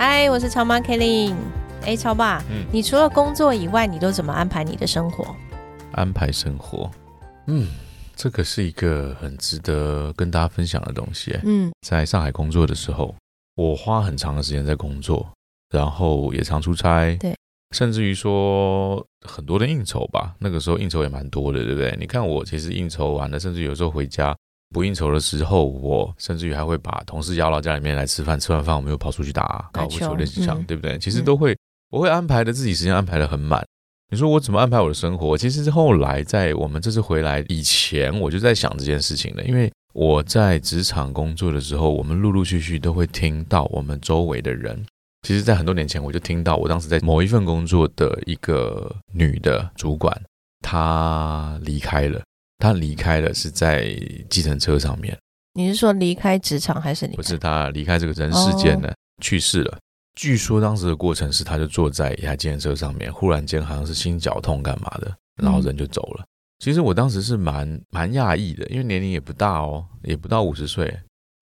[0.00, 1.34] 嗨，我是超妈 Kelly。
[1.82, 5.34] 哎，超爸，嗯你除了工作以外，你都怎么安排你的生活？
[5.90, 6.88] 安排生活，
[7.48, 7.66] 嗯，
[8.14, 11.36] 这个是一个很值得跟大家分享的东西。
[11.42, 13.12] 嗯在上海工作的时候，
[13.56, 15.28] 我花很长的时间在工作，
[15.70, 17.34] 然后也常出差，对，
[17.72, 20.36] 甚至于说很多的应酬吧。
[20.38, 21.96] 那个时候应酬也蛮多的，对不对？
[21.98, 24.36] 你看我其实应酬完了，甚至有时候回家
[24.70, 30.98] 不应酬的时候，我甚至于还会把同事邀到家里面来吃饭，吃完饭我们又跑出去打高尔夫球球练习场，嗯对不对？
[30.98, 31.56] 其实都会，
[31.90, 33.64] 我会安排的自己时间安排的很满。
[34.10, 35.36] 你说我怎么安排我的生活？
[35.36, 39.44] 其实是后来在我们这次回来以前，我就在想这件事情了。
[39.44, 44.82] 因为我在职场工作的时候，我们陆陆续续都会听到我们周围的人。
[45.26, 50.16] 其实，在很多年前，我就听到我当时在某一份工作的一个女的主管，
[50.62, 52.22] 她离开了。
[52.58, 53.88] 她离开了是在
[54.28, 55.16] 计程车上面，
[55.54, 57.16] 你是说离开职场还是离开？
[57.16, 58.92] 不是他离开这个人世间呢，
[59.22, 59.78] 去世了。
[60.16, 66.24] 据说当时的过程是，他就坐在一台计程车上面，忽然间好像是心绞痛干嘛的，然后人就走了。
[66.58, 70.92] 其实我当时是蛮蛮讶异的，因为年龄也不大哦，也不到五十岁。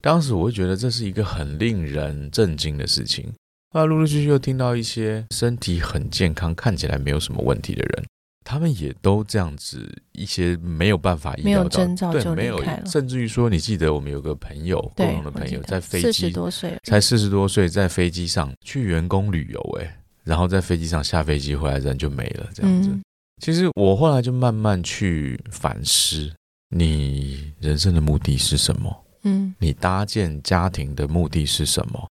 [0.03, 3.33] 当时我会觉得这是一个很令人震惊的事情。
[3.70, 8.05] 后来陆陆续续又听到一些身体很健康、看起来没有什么问题的人，
[8.48, 22.89] 他们也都这样子，一些没有办法意没有料到，对，没有甚至于说，你记得我们有个朋友，共同的朋友，在飞四十机多岁，才四十多岁，在飞机上去员工旅游，哎，然后在飞机上下飞机回来人就没了，这样子。
[22.89, 23.02] 嗯
[23.42, 26.33] 其实我后来就慢慢去反思，
[26.70, 29.05] 你人生的目的是什么？
[29.24, 32.08] 嗯你搭建家庭的目的是什么？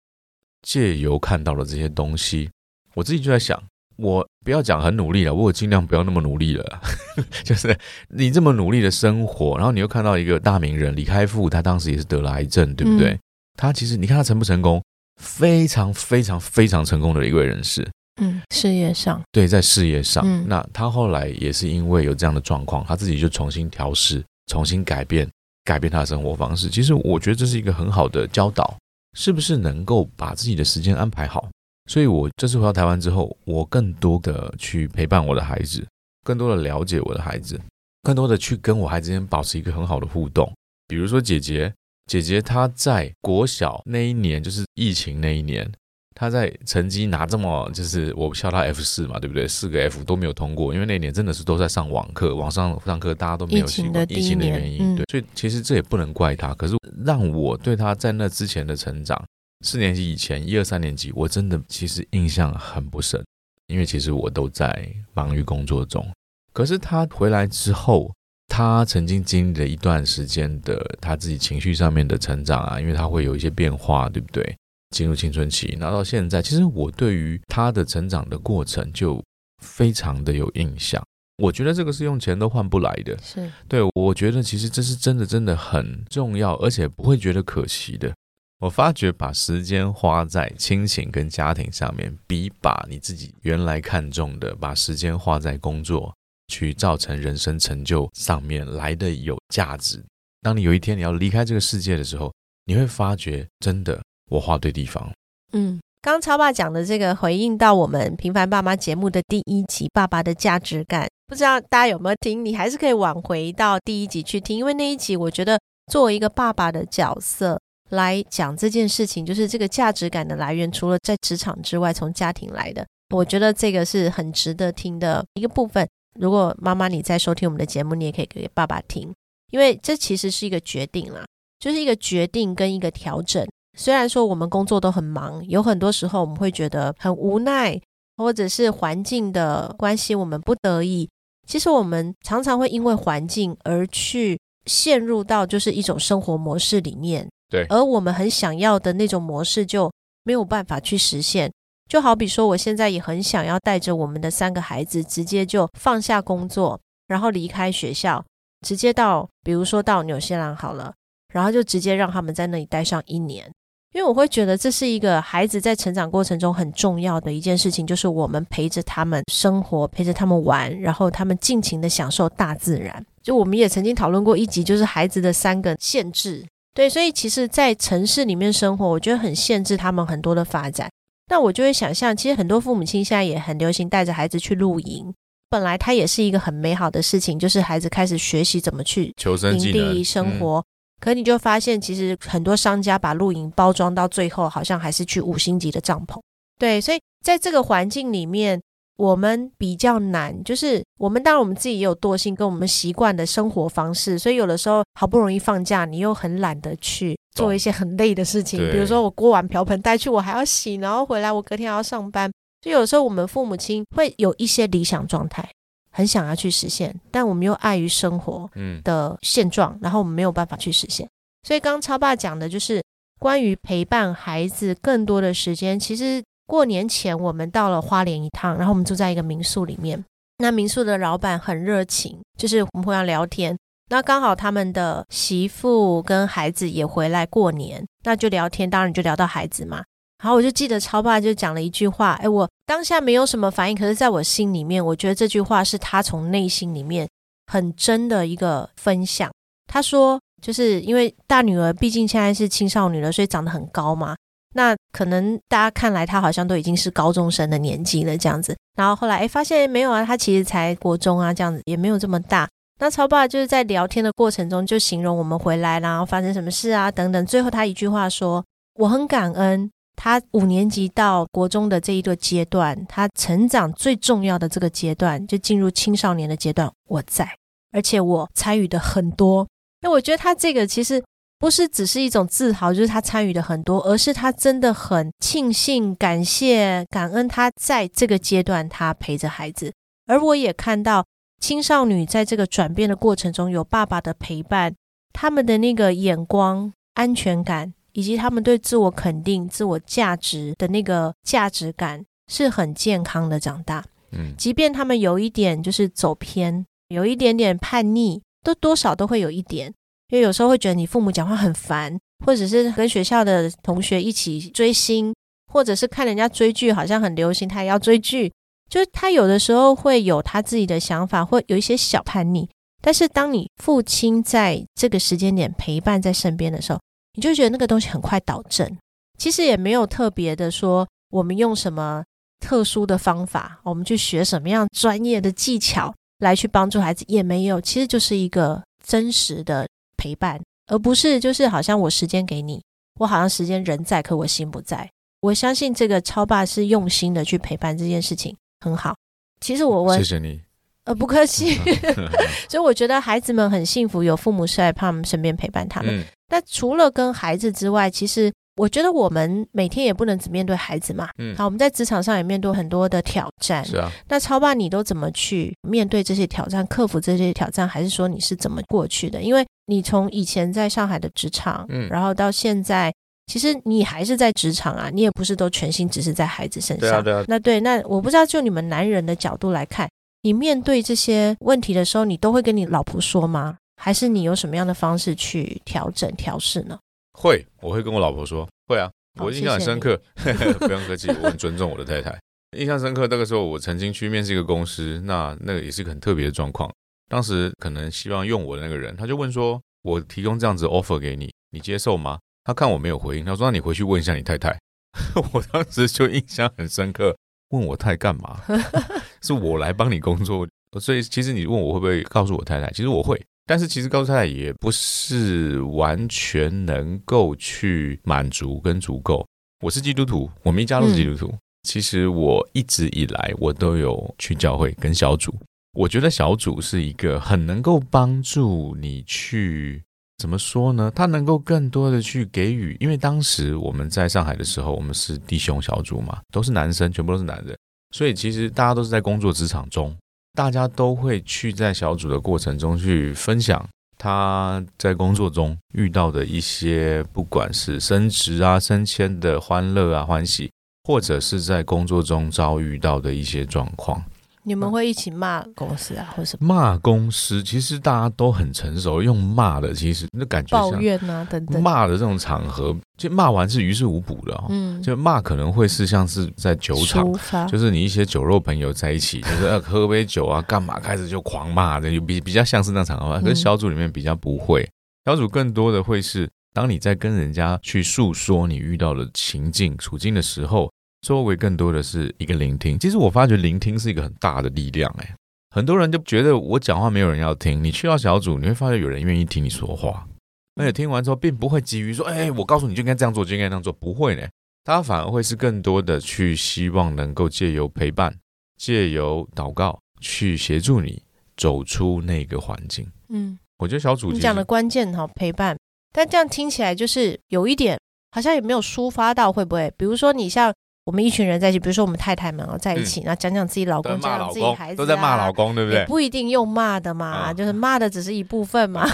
[0.62, 2.50] 借由看到了这些东西，
[2.94, 3.62] 我自己就在想，
[4.01, 6.81] 我不要讲很努力了，我尽量不要那么努力了。
[7.45, 7.78] 就是
[8.09, 13.12] 你这么努力的生活，然后你又看到一个大名人李开复，他当时也是得了癌症，对不对？
[13.12, 13.19] 嗯
[13.57, 14.81] 他其实你看他成不成功，
[15.22, 17.88] 非常非常非常成功的一位人士。
[18.22, 25.29] 嗯，事业上，对，在事业上，嗯那他后来也是因为有这样的状况，他自己就重新调试，重新改变，
[25.66, 26.69] 改变他的生活方式。
[26.69, 28.75] 其实我觉得这是一个很好的教导，
[29.16, 31.47] 是不是能够把自己的时间安排好？
[31.88, 35.86] 所以我这次回到台湾之后，我更多的去陪伴我的孩子，
[36.24, 37.59] 更多的了解我的孩子，
[38.03, 40.52] 更多的去跟我孩子之间保持一个很好的互动。
[40.88, 41.74] 比如说姐姐，
[42.08, 45.69] 姐姐她在国小那一年，就是疫情那一年，
[46.14, 49.48] 她在成绩拿这么，就是我笑她 F 四嘛，对不对？
[49.48, 56.53] 四个 F 都没有通过，因为那年真的是都在上网课，网上上课大家都没有疫情习惯疫情的原因，嗯对，所以其实这也不能怪她。
[56.53, 56.75] 可是
[57.06, 59.22] 让我对她在那之前的成长，
[59.62, 63.24] 四年级以前，一二三年级，我真的其实印象很不深，
[63.68, 66.06] 因为其实我都在忙于工作中。
[66.54, 68.12] 可是他回来之后，
[68.48, 74.56] 他曾经经历了一段时间的他自己情绪上面的成长啊，因为他会有一些变化，对不对？
[74.90, 79.24] 进入青春期，那到现在，其实我对于他的成长的过程就
[79.64, 81.02] 非常的有印象。
[81.38, 83.18] 我觉得这个是用钱都换不来的。
[83.24, 88.14] 是对，我觉得其实这是真的真的很重要，而且不会觉得可惜的。
[88.62, 96.14] 我发觉把时间花在亲情跟家庭上面，比把你自己原来看重的，把时间花在工作
[96.48, 100.00] 去造成人生成就上面来的有价值。
[100.44, 102.32] 当你有一天你要离开这个世界的时候，
[102.66, 104.00] 你会发觉真的
[104.30, 105.12] 我花对地方。
[105.54, 112.46] 嗯，刚超爸讲的这个回应到我们平凡爸妈节目的第一集《爸爸的价值感》，不知道大家有没有听？
[112.46, 115.60] 你还是可以往回到第一集去听，因为那一集我觉得
[115.92, 117.60] 作为一个爸爸的角色
[117.91, 122.85] 来讲这件事情，就是这个价值感的来源，除了在职场之外，从家庭来的，
[123.16, 125.88] 我觉得这个是很值得听的一个部分。
[126.19, 129.13] 如果妈妈你在收听我们的节目，你也可以给爸爸听，
[129.51, 131.24] 因为这其实是一个决定啦，
[131.60, 133.48] 就是一个决定跟一个调整。
[133.77, 137.80] 虽然说我们工作都很忙，有很多时候我们会觉得很无奈，
[138.18, 141.10] 或者是环境的关系，我们不得已。
[141.48, 149.92] 其实我们常常会因为环境而去陷入到就是一种生活模式里面，对而我们很想要的那种模式就
[150.24, 151.51] 没有办法去实现。
[151.89, 158.24] 就好比说，我现在也很想要带着我们的三个孩子，直接就放下工作，然后离开学校，
[158.65, 160.94] 直接到，比如说到纽西兰好了，
[161.33, 163.51] 然后就直接让他们在那里待上一年。
[163.94, 173.06] 因为我会觉得这是一个孩子在成长过程中很重要的一件事情，就是我们陪着他们生活，陪着他们玩，然后他们尽情的享受大自然。
[173.21, 176.47] 就我们也曾经讨论过一集，就是孩子的三个限制。
[176.73, 180.89] 对，所以其实，在城市里面生活，我觉得很限制他们很多的发展。
[181.29, 185.13] 那我就会想象，其实很多父母亲现在也很流行带着孩子去露营。
[185.50, 190.63] 本来它也是一个很美好的事情，就是孩子开始学习怎么去求生营地生活。
[191.01, 196.19] 可你就发现，其实很多商家把露营包装到最后，好像还是去五星级的帐篷。
[196.57, 198.62] 对，所以在这个环境里面。
[199.01, 212.31] 我们比较难，就是我们当然我们自己也有惰性跟我们习惯的生活方式，所以有的时候好不容易放假，你又很懒得去做一些很累的事情，比如说我锅碗瓢盆带去，我还要洗，然后回来我隔天还要上班，
[212.62, 215.50] 所以有时候我们父母亲会有一些理想状态，
[215.92, 218.47] 很想要去实现，但我们又碍于生活
[218.83, 221.09] 的现状，然后我们没有办法去实现。
[221.42, 222.80] 所以刚刚超爸讲的就是
[223.19, 226.21] 关于陪伴孩子更多的时间，其实。
[226.51, 230.03] 过年前，我们到了花莲一趟，然后我们住在一个民宿里面。
[230.39, 233.57] 那民宿的老板很热情，就是我们互相聊天。
[233.89, 239.81] 那刚好他们的媳妇跟孩子也回来过年，那就聊天，当然就聊到孩子嘛。
[240.21, 247.07] 然后我就记得超爸就讲了一句话，哎，我当下没有什么反应，可是在我心里面，我觉得这句话是他从内心里面
[247.47, 249.31] 很真的一个分享。
[249.68, 254.18] 他说，就是因为大女儿毕竟现在是青少年了，所以长得很高嘛。
[254.53, 258.56] 那可能大家看来他好像都已经是高中生的年纪了，这样子。
[258.75, 262.48] 然后后来哎发现没有啊，他其实才国中啊，这样子也没有这么大。
[262.80, 267.25] 那超爸就是在聊天的过程中就形容我们回来，然后发生什么事啊等等。
[267.25, 268.44] 最后他一句话说
[268.75, 277.30] ：“我很感恩他五年级到国中的这一个阶段，他成长最重要的这个阶段，就进入青少年的阶段，我在，
[277.71, 279.47] 而且我参与的很多。
[279.81, 281.01] 那我觉得他这个其实。”
[281.42, 289.74] 不是只是一种自豪，就是他参与的很多，而是他真的很庆幸、感谢、感恩他在这个阶段他陪着孩子。
[290.06, 291.04] 而我也看到
[291.40, 294.76] 青少年在这个转变的过程中有爸爸的陪伴，
[295.14, 303.84] 他们的那个眼光、安全感，以及他们对自我肯定、自我价值的那个价值感是很健康的长大。
[304.12, 309.74] 嗯，即便他们有一点就是走偏，有一点点叛逆，都多少都会有一点。
[310.12, 315.13] 因为有时候会觉得你父母讲话很烦，或者是跟学校的同学一起追星，
[315.52, 318.31] 或者是看人家追剧好像很流行，他也要追剧。
[318.69, 322.50] 就是他有的时候会有他自己的想法，会有一些小叛逆。
[322.81, 326.80] 但是当你父亲在这个时间点陪伴在身边的时候，
[327.14, 328.78] 你就觉得那个东西很快导正。
[329.18, 332.04] 其实也没有特别的说我们用什么
[332.40, 337.62] 特殊的方法，我们去学什么样专业的技巧来去帮助孩子，也没有。
[337.62, 339.66] 其实就是一个真实的。
[340.01, 342.59] 陪伴，而不是就是好像我时间给你，
[343.00, 344.89] 我好像时间人在，可我心不在。
[345.19, 348.95] 我相信这个超爸是用心的去陪伴这件事情，很好。
[349.42, 350.42] 其实我问，谢谢你，
[350.86, 351.53] 呃，不客气。
[352.50, 356.04] 所以我觉得孩子们很幸福，有父母是在他们身边陪伴他们。
[356.30, 358.31] 那除了跟孩子之外，其实。
[358.57, 363.89] 我觉得我们每天也不能只面对孩子嘛，嗯，好，我们在职场上也面对很多的挑战，是啊。
[364.09, 369.21] 那超爸，你都怎么去面对这些挑战，克服这些挑战，还是说你是怎么过去的？
[369.21, 372.94] 因为你从以前在上海的职场，嗯，然后到现在，
[373.27, 377.23] 其实你还是在职场啊，你也不是都全心只是在孩子身上，对啊，对啊。
[377.29, 379.90] 那对，那我不知道，就你们男人的角度来看，
[380.23, 383.56] 你面对这些问题的时候，你都会跟你老婆说吗？
[383.81, 386.78] 还是你有什么样的方式去调整调试呢？
[387.18, 389.97] 会，我会跟我老婆说，会啊，我印象很深刻，
[390.59, 392.19] 不用客气，我很尊重我的太太。
[392.57, 396.69] 印象深刻，那个时候我曾经去面试一个公司，那那个也是个很特别的状况。
[397.11, 404.57] 当时可能希望用我的那个人，他就问说：“我提供这样子 offer 给你，你接受吗？”他看我没有回应，他说：“那你回去问一下你太太。”
[405.33, 407.13] 我当时就印象很深刻，
[407.49, 408.39] 问我太干嘛？
[409.21, 410.47] 是我来帮你工作，
[410.80, 413.21] 所以其实你问我会不会告诉我太太，其实我会。
[413.45, 419.27] 但是其实告诉太太也不是完全能够去满足跟足够。
[419.59, 421.33] 我是基督徒，我们一家都是基督徒。
[421.63, 425.35] 其实我一直以来我都有去教会跟小组。
[425.73, 429.81] 我觉得小组是一个很能够帮助你去
[430.18, 430.92] 怎么说呢？
[430.94, 432.75] 他能够更多的去给予。
[432.80, 437.57] 因为当时我们在上海的时候，我们是弟兄小组嘛，都是男生，全部都是男人，
[437.95, 439.95] 所以其实大家都是在工作职场中。
[440.33, 450.51] 大家都会去在小组的过程中去分享他在工作中遇到的一些，不管是升职啊、升迁的欢乐啊、欢喜，
[450.83, 454.04] 或者是在工作中遭遇到的一些状况。
[454.44, 461.62] 你们会一起骂公司啊，或什么骂公司，其实大家都很成熟，用骂的，其实那感觉抱像怨啊等等。
[461.62, 464.45] 骂的这种场合，就骂完是于事无补的哦。
[464.50, 467.12] 嗯，就骂可能会是像是在酒场
[467.48, 473.19] 就是你一些酒肉朋友在一起，就是要喝杯酒啊，干嘛开始就狂骂的，就比比较像是那场合。
[473.19, 474.68] 可是嗯小组里面比较不会，
[475.06, 480.71] 小组更多的会是当你在跟人家去诉说你遇到的情境处境的时候，
[481.02, 482.78] 周围更多的是一个聆听。
[482.80, 485.16] 其实我发觉聆听是一个很大的力量，哎，
[485.50, 490.08] 很多人就觉得我讲话没有人要听，你去到小组，你会发现有人愿意听你说话，
[490.56, 494.28] 而且听完之后并不会急于说，哎，我告诉你就应该这样做，就应该那样做，不会呢。
[494.64, 498.16] 他反而会是更多的去希望能够借由陪伴、
[498.58, 501.02] 借由祷告去协助你
[501.36, 502.86] 走出那个环境。
[503.10, 505.58] 嗯，我觉得小组你讲的关键哈，陪伴。
[505.92, 507.80] 但这样听起来就是有一点，
[508.12, 509.74] 好像也没有抒发到，会不会？
[509.76, 510.54] 比如说你像
[510.85, 515.32] 我们一群人在一起，比如说我们太太们哦在一起，然后讲讲自己老公，讲讲自己孩公，子、都在骂老。
[515.32, 515.80] 公，对不对？
[515.80, 518.89] 也不一定用骂的嘛，啊 就是骂的只是一部分嘛， 啊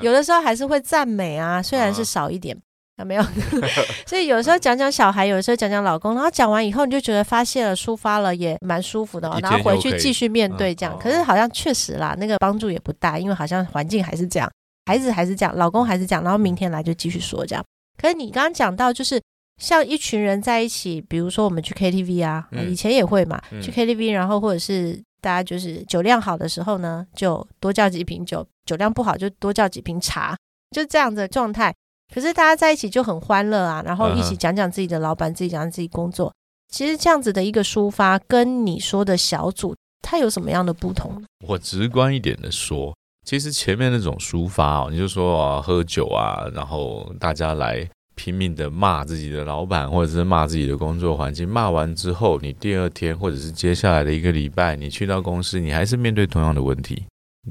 [0.00, 2.56] 有的时候还是会赞美啊，虽然是啊少一点。
[2.96, 3.22] 啊，没有，
[4.04, 9.38] 所以有时候讲讲小孩，有时候讲讲老公，然后讲完以后，你就觉得发泄了、抒发了，也蛮舒服的、哦。
[9.40, 10.94] 然后回去继续面对这样。
[10.94, 14.50] 嗯可是好像确实啦，那个帮助也不大，因为好像环境还是这样，
[14.84, 17.64] 孩子还是这样，老公还是这样，然后明天来就继续说这样。
[17.96, 19.18] 可是你刚刚讲到，就是
[19.60, 30.36] 像一群人在一起，比如说我们去 KTV 啊，嗯以前也会嘛，嗯去 KTV，然后或者是大家就是酒量好的时候呢，就多叫几瓶酒；酒量不好就多叫几瓶茶，
[30.70, 31.72] 就这样的状态。
[32.12, 36.32] 可是大家在一起就很欢乐啊，然后一起讲讲自己的老板，自己讲讲自己工作。
[36.72, 41.22] 其实这样子的一个抒发，跟你说的小组，它有什么样的不同？
[41.46, 47.88] 我直观一点的说，其实前面那种抒发哦，你就说啊，喝酒啊，然后大家来
[48.22, 57.02] 拼命的骂自己的老板，或者是骂自己的工作环境，骂完之后，你第二天或者是接下来的一个礼拜，你去到公司，你还是面对同样的问题。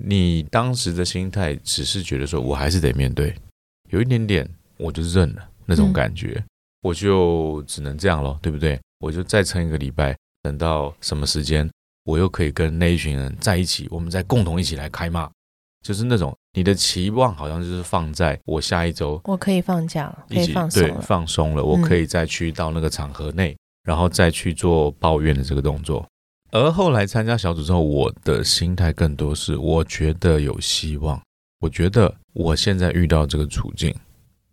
[0.06, 3.34] 你当时的心态只是觉得说，我还是得面对，
[3.90, 4.48] 有一点点
[4.78, 6.44] 我就认了那种嗯感觉，
[6.84, 8.80] 我就只能这样咯，对不对？
[9.00, 11.68] 我就再撑一个礼拜，等到什么时间，
[12.04, 15.28] 我又可以跟那一群人在一起，我们再共同一起来开骂，
[15.82, 21.02] 就是那种你的期望好像就是放在我下一周我可以放假了，可以放松了。
[21.02, 26.06] 放松了，我嗯可以再去到那个场合内，然后再去做抱怨的这个动作。
[26.52, 31.22] 而后来参加小组之后，我的心态更多是我觉得有希望，
[31.60, 33.96] 我觉得我现在遇到这个处境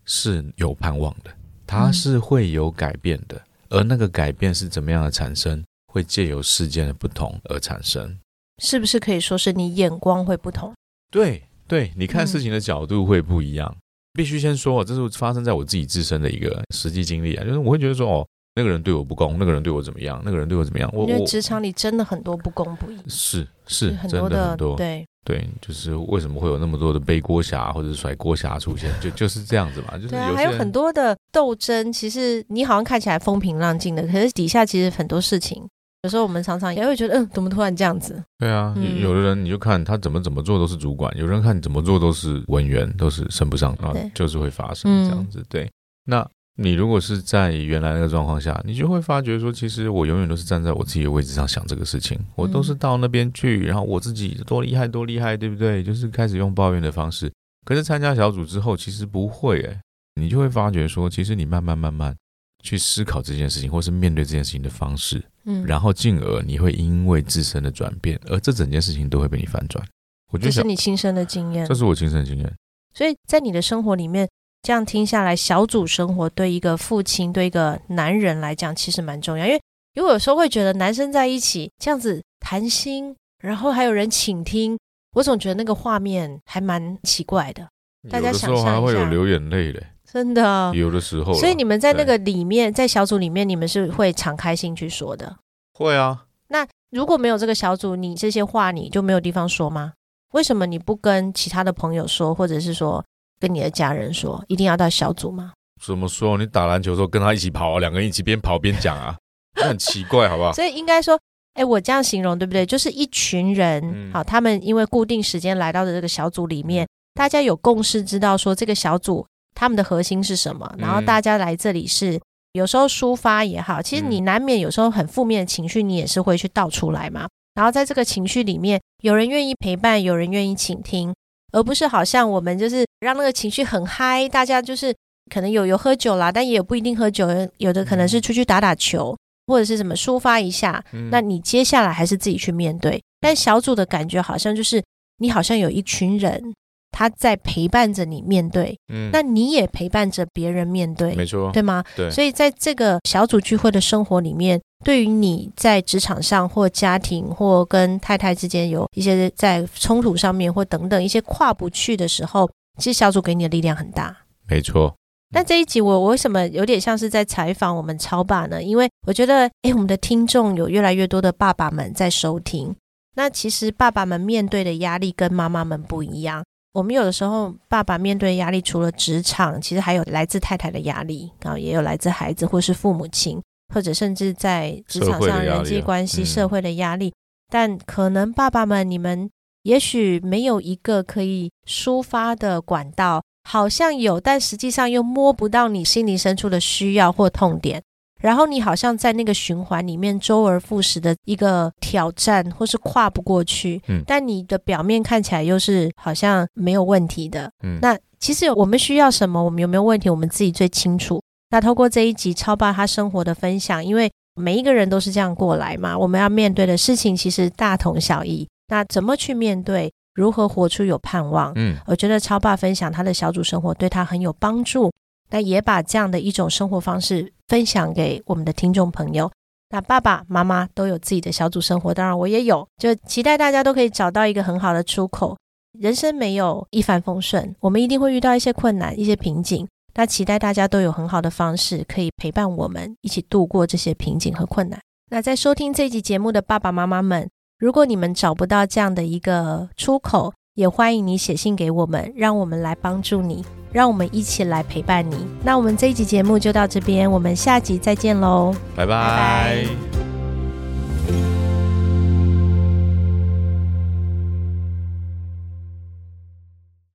[0.04, 1.30] 是有盼望的，
[1.66, 3.40] 它嗯是会有改变的，
[3.70, 8.16] 而那个改变是怎么样的产生，会借由事件的不同而产生。
[8.62, 10.72] 是不是可以说是你眼光会不同？
[11.10, 13.74] 对对，你看嗯事情的角度会不一样。
[14.12, 31.92] 必须先说，这是发生在我自己自身的一个实际经历啊，就是我会觉得说，哦，那个人对我不公，那个人对我怎么样，那个人对我怎么样，我我因为职场里真的很多不公不义，是是很真多的的很多，对，对，就是为什么会有那么多的背锅侠或者甩锅侠出现，就就是这样子嘛，就是还有很多的斗争。
[31.92, 35.62] 其实你好像看起来风平浪静的，可是底下其实很多事情。
[36.06, 38.22] 有时候我们常常也会觉得，嗯，怎么突然这样子？
[38.38, 45.44] 对啊，嗯有有的人你就看他怎么怎么做都是主管，有人看怎么做都是文员，都是升不上啊对，就是会发生嗯这样子。
[45.48, 45.68] 对，
[46.04, 55.82] 那你如果是在原来那个状况下，你就会发觉说，其实我永远都是站在我自己的位置上想这个事情，我都是嗯到那边去，然后我自己多厉害多厉害，对不对？
[55.82, 57.28] 就是开始用抱怨的方式。
[57.64, 59.80] 可是参加小组之后，其实不会诶，
[60.14, 62.14] 你就会发觉说，其实你慢慢慢慢
[62.62, 69.84] 去思考这件事情，或是面对这件事情的方式，嗯，然后进而你会因为自身的转变，而这整件事情都会被你反转。
[70.32, 71.74] 我觉得这是，你亲身的经验这。
[71.74, 72.52] 是我亲身的经验。
[72.92, 74.28] 所以在你的生活里面，
[74.62, 79.46] 这样听下来，小组生活对一个父亲、对一个男人来讲，其实蛮重要。
[79.46, 79.60] 因为
[79.94, 84.76] 因为有时候会觉得男生在一起这样子谈心，然后还有人倾听，
[85.14, 87.68] 我总觉得那个画面还蛮奇怪的，
[88.10, 90.72] 大家有的时候还想象一下会有流眼泪嘞，真的。
[90.74, 91.34] 有的时候。
[91.34, 95.36] 所以你们在那个里面，在小组里面，你们是会敞开心去说的。
[95.74, 99.92] 会啊，那如果没有这个小组，你这些话你就没有地方说吗？
[100.32, 103.04] 为什么你不跟其他的朋友说，或者是说
[103.38, 105.52] 跟你的家人说，一定要到小组吗？
[105.84, 106.38] 怎么说？
[106.38, 109.16] 你打篮球的时候跟他一起跑啊，两个人一起边跑边讲啊，
[109.56, 110.52] 那很奇怪，好不好？
[110.52, 111.18] 所以应该说，
[111.54, 112.64] 哎，我这样形容对不对？
[112.64, 122.20] 就是一群人，嗯好，他们因为固定时间来到的这个小组里面，大家有共识，知道说这个小组他们的核心是什么，然后嗯大家来这里是
[122.52, 127.26] 有时候抒发也好，其实嗯你难免有时候很负面的情绪，你也是会去倒出来嘛。
[127.54, 131.12] 然后在这个情绪里面，有人愿意陪伴，有人愿意倾听，
[131.50, 134.94] 而不是好像我们就是让那个情绪很嗨，大家就是
[135.34, 139.16] 可能有有喝酒啦，但也有不一定喝酒，有的可能是出去打打球。
[139.48, 143.00] 或者是什么抒发一下，嗯那你接下来还是自己去面对。
[143.20, 144.82] 但小组的感觉好像就是
[145.18, 146.52] 你好像有一群人
[146.96, 151.84] 他在陪伴着你面对，嗯那你也陪伴着别人面对，没错，对吗？
[151.94, 164.16] 对，所以在这个小组聚会的生活里面，对于你在职场上或家庭或跟太太之间有一些在冲突上面或等等一些跨不去的时候，其实小组给你的力量很大。
[164.48, 164.96] 没错，
[165.34, 168.62] 那这一集我我为什么有点像是在采访我们超爸呢？
[168.62, 172.74] 因为我觉得，诶，我们的听众有越来越多的爸爸们在收听。
[173.16, 176.42] 那其实爸爸们面对的压力跟妈妈们不一样。
[176.76, 183.40] 我们有的时候爸爸面对压力，除了职场，其实还有来自太太的压力，然后也有来自孩子或是父母亲，
[183.72, 187.14] 或者甚至在职场上人际关系、嗯社会的压力。
[187.50, 189.30] 但可能爸爸们，你们
[189.62, 197.82] 也许没有一个可以抒发的管道，好像有，但实际上又摸不到你心灵深处的需要或痛点。
[198.20, 203.80] 然后你好像在那个循环里面周而复始的一个挑战，或是跨不过去。
[203.88, 207.50] 嗯但你的表面看起来又是好像没有问题的。
[207.62, 211.22] 嗯那其实我们需要什么，我们有没有问题，我们自己最清楚。
[211.50, 218.48] 那透过这一集超爸他生活的分享，因为每一个人都是这样过来嘛，我们要面对的事情其实大同小异。
[218.68, 219.92] 那怎么去面对？
[220.14, 221.52] 如何活出有盼望？
[221.56, 224.90] 嗯我觉得超爸分享他的小组生活对他很有帮助，
[225.30, 229.30] 那也把这样的一种生活方式分享给我们的听众朋友。
[229.70, 235.36] 那爸爸妈妈都有自己的小组生活，当然我也有，就期待大家都可以找到一个很好的出口。
[235.78, 239.66] 人生没有一帆风顺，我们一定会遇到一些困难、一些瓶颈。
[239.94, 244.80] 那期待大家都有很好的方式，可以陪伴我们一起度过这些瓶颈和困难。
[245.10, 255.14] 那在收听这集节目的爸爸妈妈们，如果你们找不到这样的一个出口，也欢迎你写信给我们，让我们来帮助你，让我们一起来陪伴你。
[255.44, 258.54] 那我们这一集节目就到这边，我们下集再见喽。
[258.74, 259.66] 拜拜拜